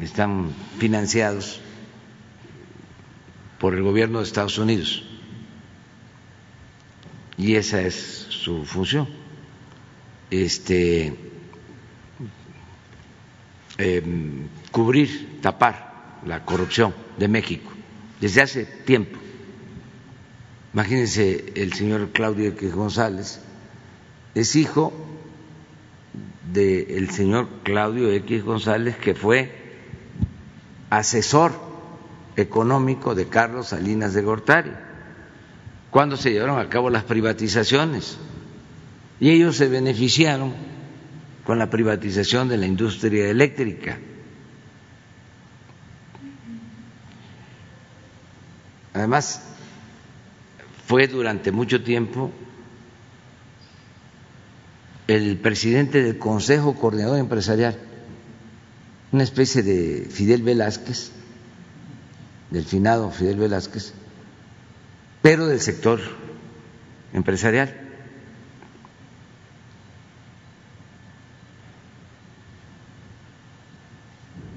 [0.00, 1.60] están financiados
[3.58, 5.04] por el gobierno de Estados Unidos
[7.36, 9.08] y esa es su función.
[10.30, 11.14] Este,
[13.78, 17.70] em, cubrir, tapar la corrupción de México
[18.20, 19.18] desde hace tiempo.
[20.72, 23.40] Imagínense el señor Claudio González,
[24.34, 24.92] es hijo
[26.52, 29.52] del señor Claudio X González, que fue
[30.90, 31.52] asesor
[32.36, 34.72] económico de Carlos Salinas de Gortari
[35.94, 38.16] cuando se llevaron a cabo las privatizaciones.
[39.20, 40.52] Y ellos se beneficiaron
[41.44, 43.96] con la privatización de la industria eléctrica.
[48.92, 49.40] Además,
[50.84, 52.32] fue durante mucho tiempo
[55.06, 57.78] el presidente del Consejo Coordinador Empresarial,
[59.12, 61.12] una especie de Fidel Velázquez,
[62.50, 63.94] del finado Fidel Velázquez,
[65.24, 66.00] pero del sector
[67.14, 67.74] empresarial.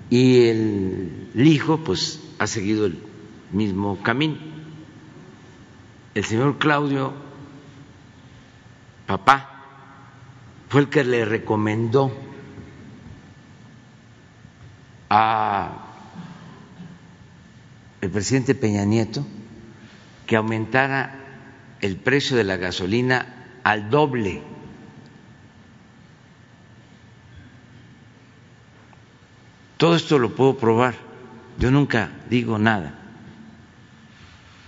[0.10, 3.02] Y el, hijo, pues, ha seguido el
[3.54, 4.36] mismo camino.
[6.14, 7.14] El señor Claudio,
[9.06, 9.64] papá,
[10.68, 12.12] fue el que le recomendó
[15.10, 15.86] a
[18.02, 19.26] el presidente Peña Nieto
[20.28, 21.16] que aumentara
[21.82, 24.44] el precio de la gasolina al doble.
[29.78, 30.96] Todo esto lo puedo probar.
[31.58, 33.00] Yo nunca digo nada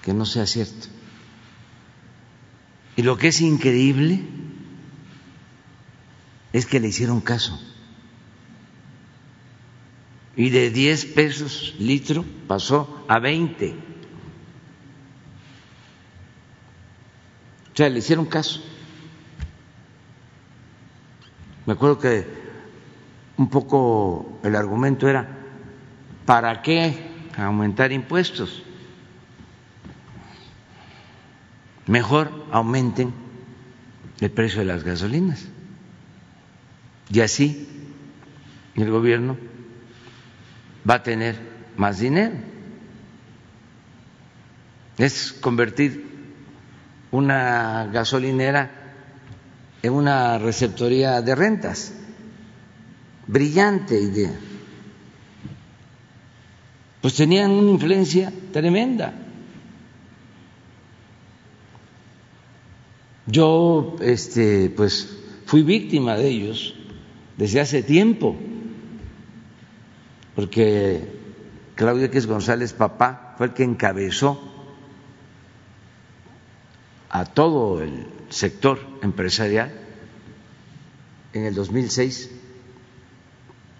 [0.01, 0.87] que no sea cierto.
[2.95, 4.21] Y lo que es increíble
[6.53, 7.59] es que le hicieron caso.
[10.35, 13.88] Y de 10 pesos litro pasó a 20.
[17.79, 18.61] Sea, le hicieron caso.
[21.65, 22.27] Me acuerdo que
[23.37, 25.29] un poco el argumento era,
[26.25, 28.63] ¿para qué aumentar impuestos?
[31.87, 33.13] Mejor aumenten
[34.19, 35.47] el precio de las gasolinas.
[37.09, 37.65] Y así
[38.75, 39.37] el gobierno
[40.87, 41.39] va a tener
[41.77, 42.35] más dinero.
[44.97, 46.08] Es convertir
[47.11, 48.71] una gasolinera
[49.81, 51.93] en una receptoría de rentas.
[53.27, 54.31] Brillante idea.
[57.01, 59.13] Pues tenían una influencia tremenda.
[63.25, 66.75] Yo este pues fui víctima de ellos
[67.37, 68.35] desde hace tiempo.
[70.35, 71.07] Porque
[71.75, 74.48] Claudio X González papá fue el que encabezó
[77.09, 79.71] a todo el sector empresarial
[81.33, 82.29] en el 2006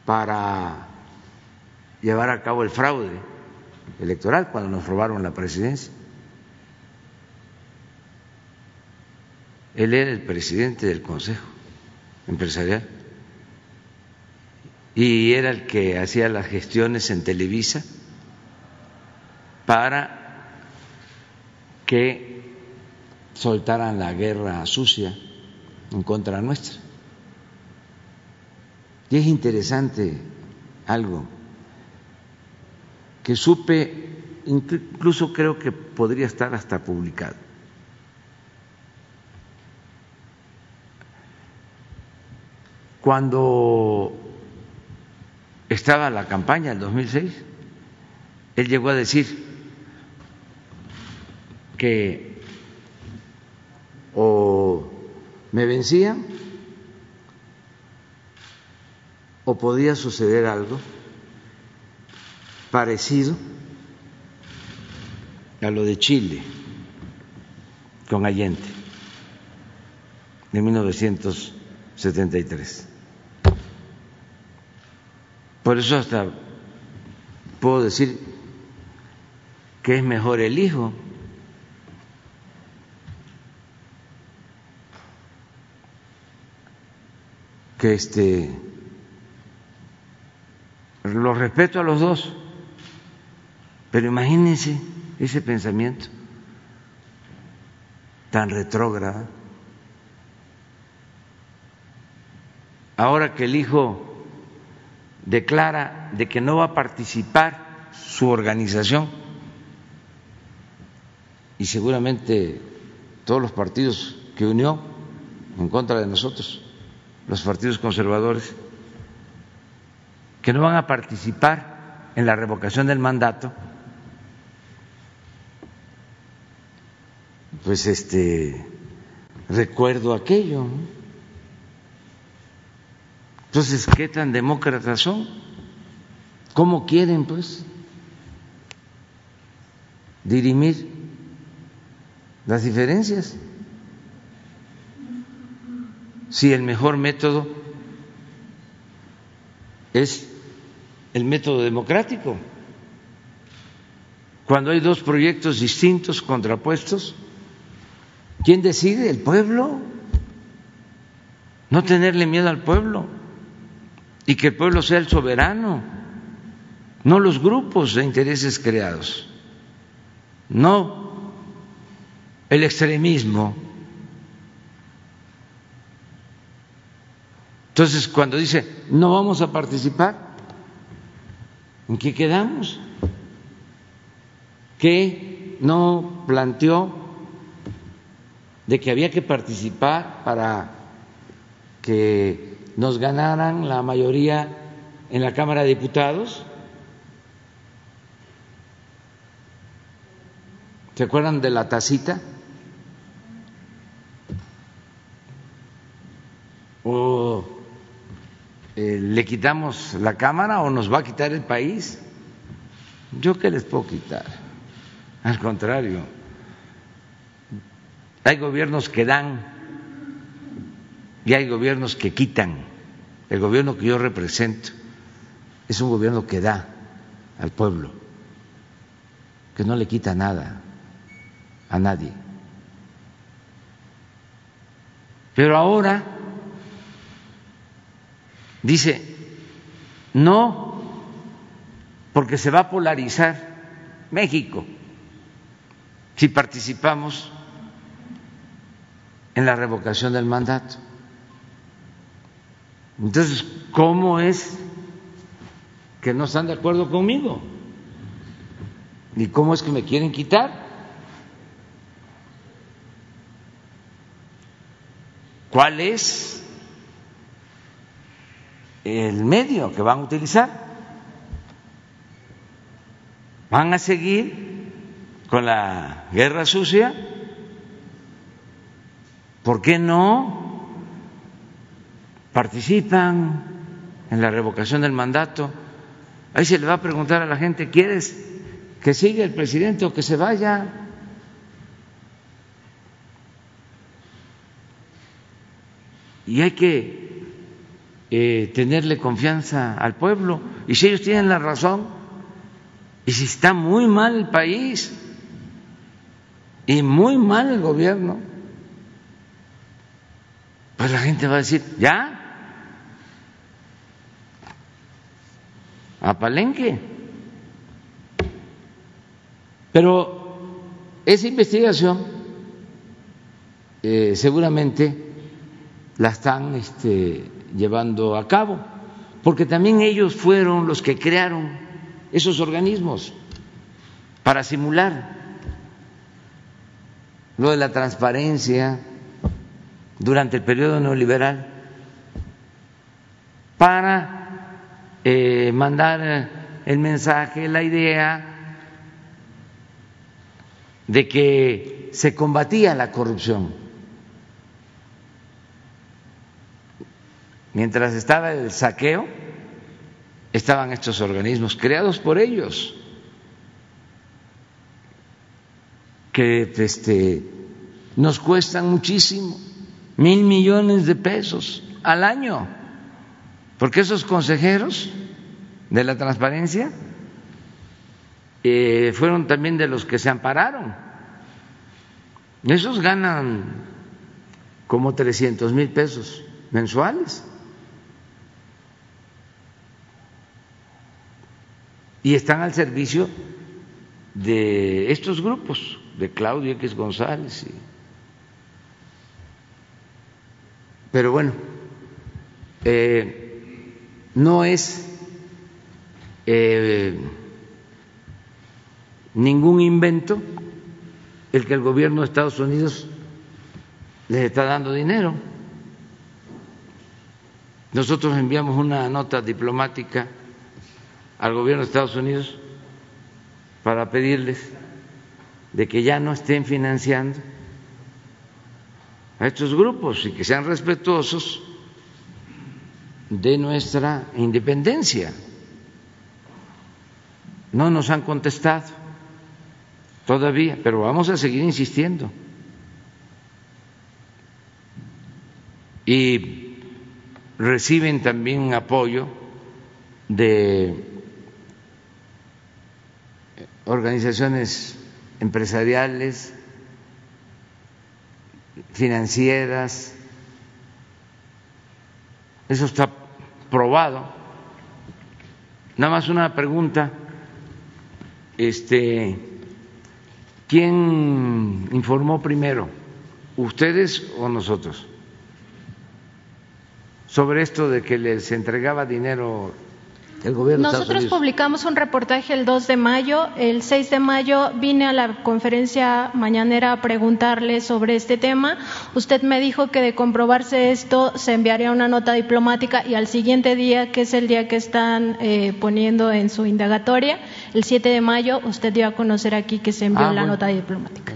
[0.06, 0.88] para
[2.02, 3.12] llevar a cabo el fraude
[4.00, 5.92] electoral cuando nos robaron la presidencia.
[9.76, 11.46] Él era el presidente del Consejo
[12.28, 12.88] Empresarial
[14.96, 17.84] y era el que hacía las gestiones en Televisa
[19.66, 20.48] para
[21.86, 22.49] que
[23.40, 25.16] soltaran la guerra sucia
[25.94, 26.78] en contra nuestra.
[29.10, 30.20] Y es interesante
[30.86, 31.26] algo
[33.24, 37.36] que supe, incluso creo que podría estar hasta publicado.
[43.00, 44.18] Cuando
[45.70, 47.44] estaba la campaña del 2006,
[48.58, 49.48] él llegó a decir
[51.78, 52.29] que
[54.16, 54.88] o
[55.52, 56.26] me vencían
[59.46, 60.80] o podía suceder algo
[62.72, 63.36] parecido
[65.62, 66.42] a lo de Chile
[68.10, 68.62] con Allende
[70.52, 72.88] de 1973.
[75.64, 76.28] Por eso hasta
[77.60, 78.20] puedo decir
[79.84, 80.94] que es mejor el hijo
[87.80, 88.52] que este
[91.04, 92.34] los respeto a los dos,
[93.90, 94.80] pero imagínense
[95.18, 96.08] ese pensamiento
[98.32, 99.26] tan retrógrado.
[102.98, 104.26] Ahora que el hijo
[105.26, 109.10] declara de que no va a participar su organización
[111.58, 112.62] y seguramente
[113.24, 114.82] todos los partidos que unió
[115.58, 116.69] en contra de nosotros,
[117.30, 118.56] los partidos conservadores,
[120.42, 123.54] que no van a participar en la revocación del mandato,
[127.64, 128.66] pues este
[129.48, 130.66] recuerdo aquello.
[133.46, 135.28] Entonces, ¿qué tan demócratas son?
[136.54, 137.64] ¿Cómo quieren, pues,
[140.24, 140.90] dirimir
[142.48, 143.36] las diferencias?
[146.30, 147.48] Si el mejor método
[149.94, 150.30] es
[151.14, 152.38] el método democrático.
[154.46, 157.16] Cuando hay dos proyectos distintos, contrapuestos,
[158.44, 159.10] ¿quién decide?
[159.10, 159.80] El pueblo.
[161.70, 163.06] No tenerle miedo al pueblo
[164.26, 165.84] y que el pueblo sea el soberano,
[167.04, 169.28] no los grupos de intereses creados,
[170.50, 171.32] no
[172.50, 173.69] el extremismo.
[177.80, 180.36] Entonces, cuando dice, no vamos a participar,
[181.88, 182.78] ¿En qué quedamos?
[184.78, 186.94] ¿Qué no planteó
[188.68, 190.72] de que había que participar para
[191.82, 194.58] que nos ganaran la mayoría
[195.10, 196.46] en la Cámara de Diputados?
[200.96, 202.20] ¿Se acuerdan de la tacita?
[206.84, 207.60] ¿O
[208.82, 212.00] eh, le quitamos la Cámara o nos va a quitar el país.
[213.12, 214.24] ¿Yo qué les puedo quitar?
[215.24, 216.06] Al contrario,
[218.24, 219.42] hay gobiernos que dan
[221.26, 222.64] y hay gobiernos que quitan.
[223.30, 224.70] El gobierno que yo represento
[225.68, 226.70] es un gobierno que da
[227.40, 227.92] al pueblo,
[229.54, 230.62] que no le quita nada
[231.70, 232.14] a nadie.
[235.36, 236.19] Pero ahora
[238.62, 239.16] Dice,
[240.14, 240.82] no,
[242.14, 243.48] porque se va a polarizar
[244.12, 244.66] México
[246.16, 247.32] si participamos
[249.36, 250.76] en la revocación del mandato.
[253.02, 254.60] Entonces, ¿cómo es
[256.02, 257.42] que no están de acuerdo conmigo?
[259.16, 260.52] ¿Y cómo es que me quieren quitar?
[265.50, 266.46] ¿Cuál es
[268.98, 270.50] el medio que van a utilizar.
[273.50, 274.72] Van a seguir
[275.30, 276.94] con la guerra sucia.
[279.44, 280.68] ¿Por qué no
[282.34, 283.44] participan
[284.12, 285.52] en la revocación del mandato?
[286.34, 288.26] Ahí se le va a preguntar a la gente, ¿quieres
[288.82, 290.68] que siga el presidente o que se vaya?
[296.30, 297.09] y hay que
[298.12, 300.42] eh, tenerle confianza al pueblo.
[300.68, 301.88] Y si ellos tienen la razón,
[303.06, 304.94] y si está muy mal el país
[306.66, 308.20] y muy mal el gobierno,
[310.78, 312.20] pues la gente va a decir, ya,
[316.02, 316.80] a Palenque.
[319.72, 320.20] Pero
[321.06, 322.06] esa investigación
[323.82, 325.09] eh, seguramente
[326.00, 328.58] la están este, llevando a cabo,
[329.22, 331.52] porque también ellos fueron los que crearon
[332.12, 333.14] esos organismos
[334.24, 335.18] para simular
[337.38, 338.80] lo de la transparencia
[340.00, 341.48] durante el periodo neoliberal,
[343.58, 344.62] para
[345.04, 346.30] eh, mandar
[346.66, 348.26] el mensaje, la idea
[350.88, 353.69] de que se combatía la corrupción.
[357.60, 359.06] Mientras estaba el saqueo,
[360.32, 362.74] estaban estos organismos creados por ellos,
[366.14, 367.22] que este,
[367.98, 369.38] nos cuestan muchísimo,
[369.98, 372.48] mil millones de pesos al año,
[373.58, 374.90] porque esos consejeros
[375.70, 376.72] de la transparencia
[378.46, 380.74] eh, fueron también de los que se ampararon.
[382.44, 383.44] Esos ganan
[384.66, 387.26] como 300 mil pesos mensuales.
[392.04, 393.10] Y están al servicio
[394.14, 397.46] de estos grupos, de Claudio X González.
[400.92, 401.34] Pero bueno,
[402.66, 403.76] eh,
[404.16, 404.98] no es
[406.26, 407.00] eh,
[409.14, 410.22] ningún invento
[411.32, 412.88] el que el gobierno de Estados Unidos
[414.08, 415.14] les está dando dinero.
[417.72, 420.08] Nosotros enviamos una nota diplomática
[421.20, 422.36] al gobierno de Estados Unidos
[423.64, 424.52] para pedirles
[425.54, 427.20] de que ya no estén financiando
[429.20, 431.44] a estos grupos y que sean respetuosos
[433.10, 435.12] de nuestra independencia.
[437.52, 438.68] No nos han contestado
[440.06, 442.12] todavía, pero vamos a seguir insistiendo.
[445.86, 446.60] Y
[447.40, 449.08] reciben también apoyo
[450.08, 450.89] de
[453.70, 454.78] organizaciones
[455.20, 456.34] empresariales,
[458.74, 459.96] financieras,
[462.50, 462.90] eso está
[463.50, 464.06] probado.
[465.78, 466.92] Nada más una pregunta,
[468.38, 469.30] este
[470.50, 472.70] ¿Quién informó primero?
[473.38, 474.88] ¿Ustedes o nosotros?
[477.06, 479.54] Sobre esto de que les entregaba dinero
[480.24, 480.72] el gobierno.
[480.72, 483.30] Nosotros publicamos un reportaje el 2 de mayo.
[483.38, 488.58] El 6 de mayo vine a la conferencia mañanera a preguntarle sobre este tema.
[488.96, 493.56] Usted me dijo que de comprobarse esto se enviaría una nota diplomática y al siguiente
[493.56, 497.20] día, que es el día que están eh, poniendo en su indagatoria,
[497.54, 500.48] el 7 de mayo, usted dio a conocer aquí que se envió ah, la nota
[500.48, 501.14] diplomática.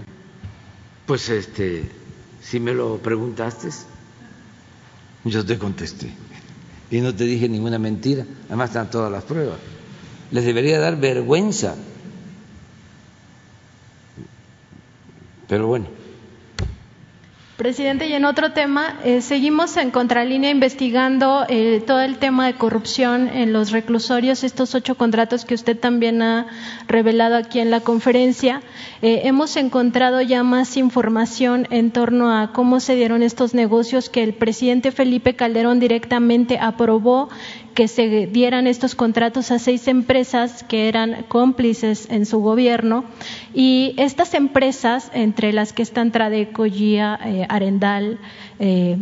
[1.06, 1.90] Pues este,
[2.40, 3.68] si me lo preguntaste,
[5.24, 6.12] yo te contesté
[6.94, 9.56] y no te dije ninguna mentira, además están todas las pruebas.
[10.30, 11.74] Les debería dar vergüenza.
[15.48, 16.03] Pero bueno.
[17.56, 22.54] Presidente, y en otro tema, eh, seguimos en contralínea investigando eh, todo el tema de
[22.54, 26.48] corrupción en los reclusorios, estos ocho contratos que usted también ha
[26.88, 28.60] revelado aquí en la conferencia.
[29.02, 34.24] Eh, hemos encontrado ya más información en torno a cómo se dieron estos negocios que
[34.24, 37.28] el presidente Felipe Calderón directamente aprobó
[37.74, 43.04] que se dieran estos contratos a seis empresas que eran cómplices en su gobierno.
[43.52, 48.18] Y estas empresas, entre las que están Tradeco, GIA, eh, Arendal,
[48.58, 48.96] eh,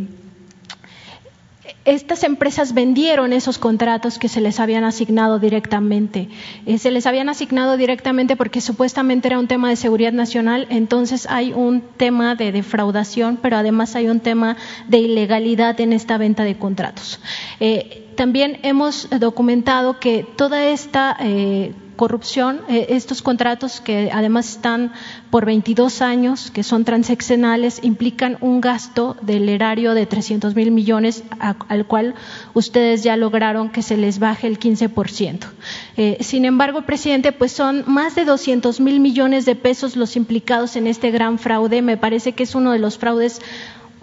[1.84, 6.28] estas empresas vendieron esos contratos que se les habían asignado directamente.
[6.66, 11.26] Eh, se les habían asignado directamente porque supuestamente era un tema de seguridad nacional, entonces
[11.28, 14.56] hay un tema de defraudación, pero además hay un tema
[14.88, 17.20] de ilegalidad en esta venta de contratos.
[17.58, 21.72] Eh, también hemos documentado que toda esta eh,
[22.02, 24.92] corrupción, eh, estos contratos que además están
[25.30, 31.22] por 22 años, que son transeccionales, implican un gasto del erario de 300 mil millones,
[31.38, 32.16] al cual
[32.54, 35.46] ustedes ya lograron que se les baje el 15%.
[35.96, 40.74] Eh, sin embargo, presidente, pues son más de 200 mil millones de pesos los implicados
[40.74, 41.82] en este gran fraude.
[41.82, 43.40] Me parece que es uno de los fraudes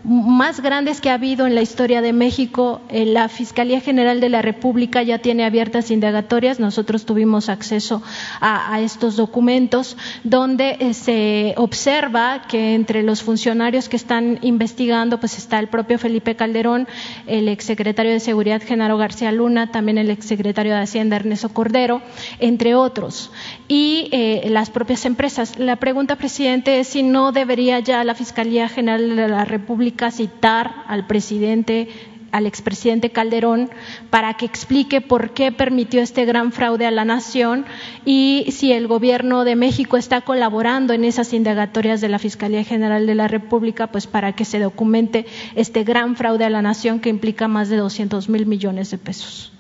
[0.03, 2.81] más grandes que ha habido en la historia de México.
[2.89, 6.59] Eh, la Fiscalía General de la República ya tiene abiertas indagatorias.
[6.59, 8.01] Nosotros tuvimos acceso
[8.39, 15.37] a, estos documentos donde eh, se observa que entre los funcionarios que están investigando pues
[15.37, 16.87] está el propio Felipe Calderón,
[17.27, 22.01] el exsecretario de Seguridad Genaro García Luna, también el exsecretario de Hacienda Ernesto Cordero,
[22.39, 23.31] entre otros,
[23.69, 25.57] y eh, las propias empresas.
[25.57, 30.83] La pregunta, presidente, es si no debería ya la Fiscalía General de la República citar
[30.87, 31.87] al presidente
[32.31, 33.69] al expresidente Calderón
[34.09, 37.65] para que explique por qué permitió este gran fraude a la nación
[38.05, 43.07] y si el gobierno de México está colaborando en esas indagatorias de la Fiscalía General
[43.07, 47.09] de la República, pues para que se documente este gran fraude a la nación que
[47.09, 49.51] implica más de 200 mil millones de pesos.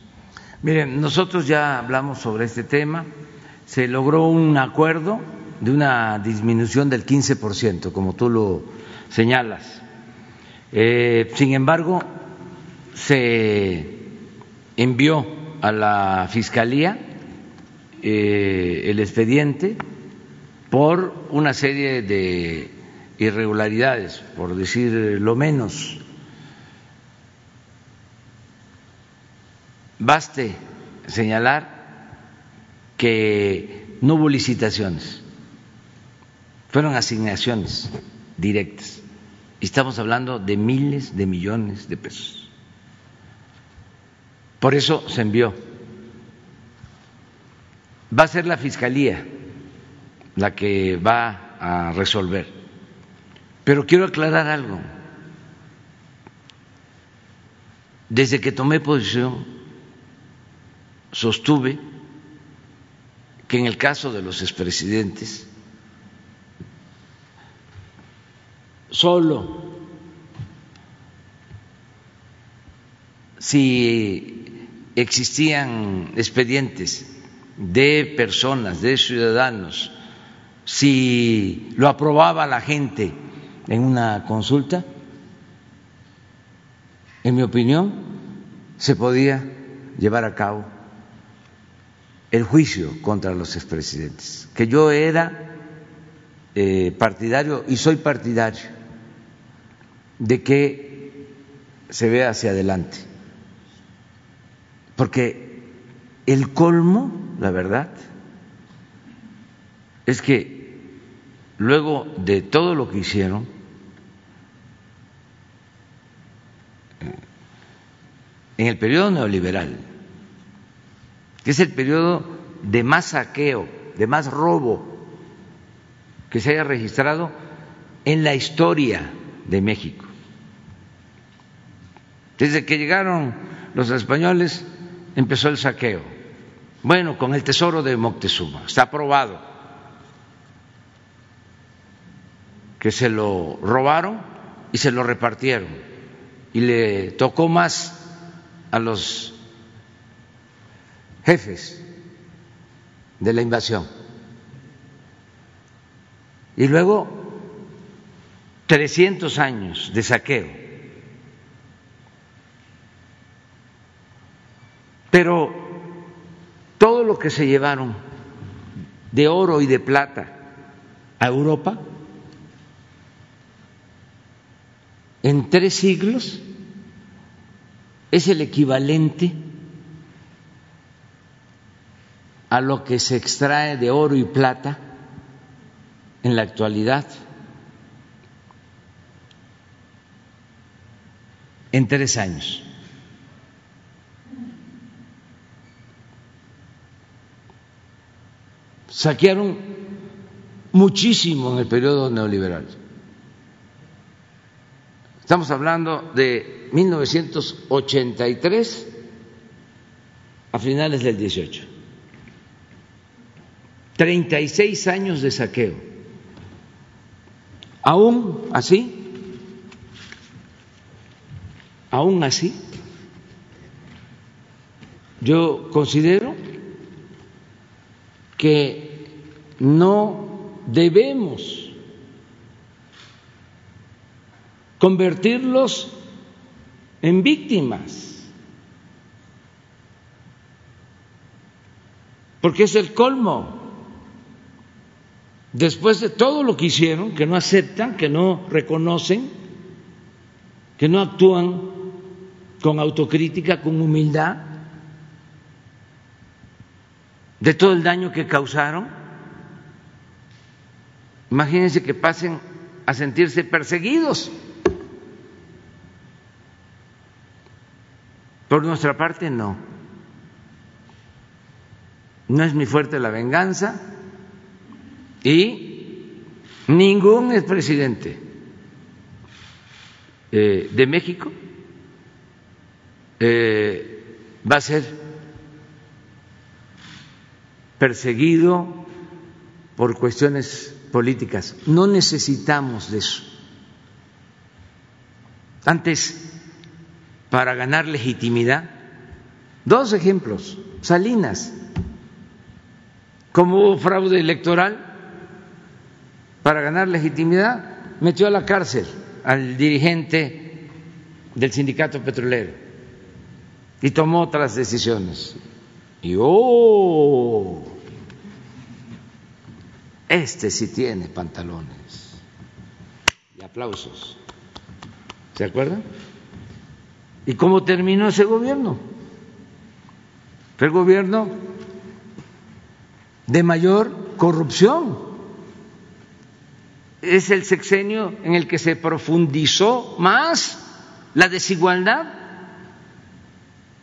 [0.61, 3.05] Miren, nosotros ya hablamos sobre este tema,
[3.69, 5.19] se logró un acuerdo
[5.61, 8.63] de una disminución del 15%, como tú lo
[9.09, 9.81] señalas
[10.71, 12.03] eh, sin embargo,
[12.93, 13.85] se
[14.77, 15.25] envió
[15.61, 16.97] a la Fiscalía
[18.01, 19.77] eh, el expediente
[20.69, 22.69] por una serie de
[23.17, 25.97] irregularidades, por decir lo menos.
[29.97, 30.55] Baste
[31.07, 31.78] señalar
[32.99, 35.23] que no hubo licitaciones,
[36.69, 37.89] fueron asignaciones
[38.37, 39.01] directas
[39.61, 42.49] estamos hablando de miles de millones de pesos.
[44.59, 45.53] Por eso se envió.
[48.17, 49.25] Va a ser la Fiscalía
[50.35, 52.47] la que va a resolver.
[53.63, 54.79] Pero quiero aclarar algo.
[58.09, 59.45] Desde que tomé posición,
[61.11, 61.77] sostuve
[63.49, 65.47] que en el caso de los expresidentes
[68.91, 69.69] solo
[73.39, 77.09] si existían expedientes
[77.57, 79.91] de personas, de ciudadanos,
[80.65, 83.11] si lo aprobaba la gente
[83.67, 84.85] en una consulta,
[87.23, 87.93] en mi opinión,
[88.77, 89.43] se podía
[89.97, 90.78] llevar a cabo
[92.31, 95.49] el juicio contra los expresidentes, que yo era
[96.55, 98.69] eh, partidario y soy partidario
[100.19, 101.27] de que
[101.89, 102.97] se vea hacia adelante.
[104.95, 105.63] Porque
[106.25, 107.89] el colmo, la verdad,
[110.05, 110.77] es que
[111.57, 113.47] luego de todo lo que hicieron,
[118.57, 119.77] en el periodo neoliberal,
[121.43, 122.25] que es el periodo
[122.63, 123.67] de más saqueo,
[123.97, 124.97] de más robo
[126.29, 127.31] que se haya registrado
[128.05, 129.11] en la historia
[129.47, 130.05] de México.
[132.37, 133.33] Desde que llegaron
[133.73, 134.65] los españoles
[135.15, 136.01] empezó el saqueo.
[136.81, 139.49] Bueno, con el tesoro de Moctezuma, está aprobado
[142.79, 144.21] que se lo robaron
[144.71, 145.67] y se lo repartieron
[146.53, 148.07] y le tocó más
[148.71, 149.38] a los
[151.29, 151.79] jefes
[153.19, 153.85] de la invasión.
[156.57, 157.07] Y luego
[158.65, 160.47] 300 años de saqueo
[165.11, 165.51] Pero
[166.77, 167.95] todo lo que se llevaron
[169.11, 170.27] de oro y de plata
[171.19, 171.79] a Europa
[175.23, 176.41] en tres siglos
[178.11, 179.33] es el equivalente
[182.49, 184.77] a lo que se extrae de oro y plata
[186.23, 187.05] en la actualidad.
[191.71, 192.63] En tres años.
[198.99, 199.57] saquearon
[200.73, 202.67] muchísimo en el periodo neoliberal.
[205.21, 208.87] Estamos hablando de 1983
[210.51, 211.68] a finales del 18.
[213.99, 215.73] 36 años de saqueo.
[217.81, 218.95] Aún así,
[221.91, 222.55] aún así,
[225.19, 226.33] yo considero
[228.37, 229.05] que
[229.59, 231.69] no debemos
[234.77, 235.93] convertirlos
[237.01, 238.25] en víctimas,
[242.39, 243.58] porque es el colmo.
[245.53, 249.31] Después de todo lo que hicieron, que no aceptan, que no reconocen,
[250.77, 251.61] que no actúan
[252.61, 254.37] con autocrítica, con humildad,
[257.39, 258.87] de todo el daño que causaron.
[261.31, 262.39] Imagínense que pasen
[262.85, 264.31] a sentirse perseguidos.
[268.49, 269.55] Por nuestra parte, no.
[272.27, 273.79] No es mi fuerte la venganza
[275.23, 276.23] y
[276.67, 278.19] ningún expresidente
[280.31, 281.31] eh, de México
[283.19, 284.03] eh,
[284.49, 284.83] va a ser
[287.77, 288.85] perseguido
[289.75, 291.55] por cuestiones políticas.
[291.65, 293.23] No necesitamos de eso.
[295.65, 296.33] Antes,
[297.29, 298.69] para ganar legitimidad,
[299.65, 301.53] dos ejemplos, Salinas,
[303.31, 304.88] como hubo fraude electoral,
[306.43, 308.85] para ganar legitimidad, metió a la cárcel
[309.23, 310.69] al dirigente
[311.35, 312.51] del sindicato petrolero
[313.81, 315.35] y tomó otras decisiones.
[316.01, 317.63] Y oh,
[320.07, 322.15] este sí tiene pantalones.
[323.37, 324.17] Y aplausos.
[325.35, 325.83] ¿Se acuerdan?
[327.25, 328.77] ¿Y cómo terminó ese gobierno?
[330.57, 331.29] Fue el gobierno
[333.27, 335.08] de mayor corrupción.
[337.01, 340.59] Es el sexenio en el que se profundizó más
[341.13, 342.07] la desigualdad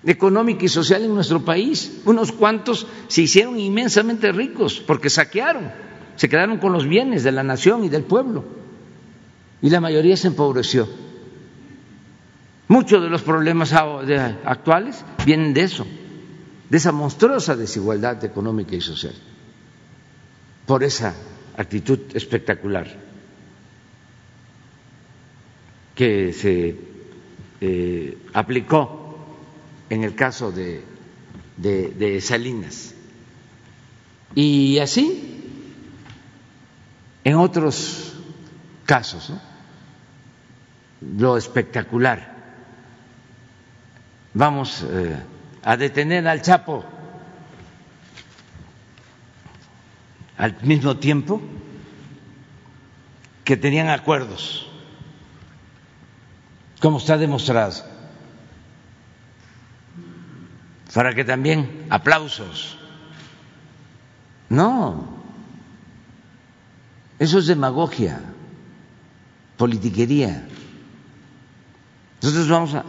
[0.04, 2.02] económica y social en nuestro país.
[2.04, 5.70] Unos cuantos se hicieron inmensamente ricos porque saquearon,
[6.16, 8.44] se quedaron con los bienes de la nación y del pueblo.
[9.62, 10.86] Y la mayoría se empobreció.
[12.68, 15.86] Muchos de los problemas actuales vienen de eso,
[16.68, 19.14] de esa monstruosa desigualdad económica y social,
[20.66, 21.14] por esa
[21.56, 23.05] actitud espectacular
[25.97, 26.76] que se
[27.61, 29.18] eh, aplicó
[29.90, 30.84] en el caso de,
[32.20, 32.94] Salinas.
[34.34, 35.32] Y así
[37.24, 38.14] en otros
[38.84, 39.32] casos,
[41.01, 42.36] lo espectacular.
[44.34, 45.16] Vamos eh,
[45.64, 46.84] a detener al Chapo
[50.36, 51.40] al mismo tiempo
[53.44, 54.70] que tenían acuerdos,
[56.80, 57.96] como está demostrado
[60.96, 62.78] para que también aplausos.
[64.48, 65.08] No,
[67.18, 68.20] eso es demagogia,
[69.58, 70.46] politiquería.
[72.22, 72.84] Nosotros vamos a,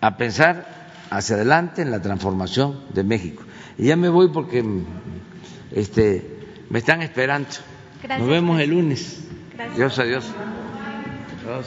[0.00, 0.66] a pensar
[1.10, 3.42] hacia adelante en la transformación de México.
[3.76, 4.64] Y ya me voy porque
[5.72, 7.48] este, me están esperando.
[8.08, 9.24] Nos vemos el lunes.
[9.54, 9.76] Gracias.
[9.76, 10.24] Dios adiós.
[11.44, 11.66] Dios.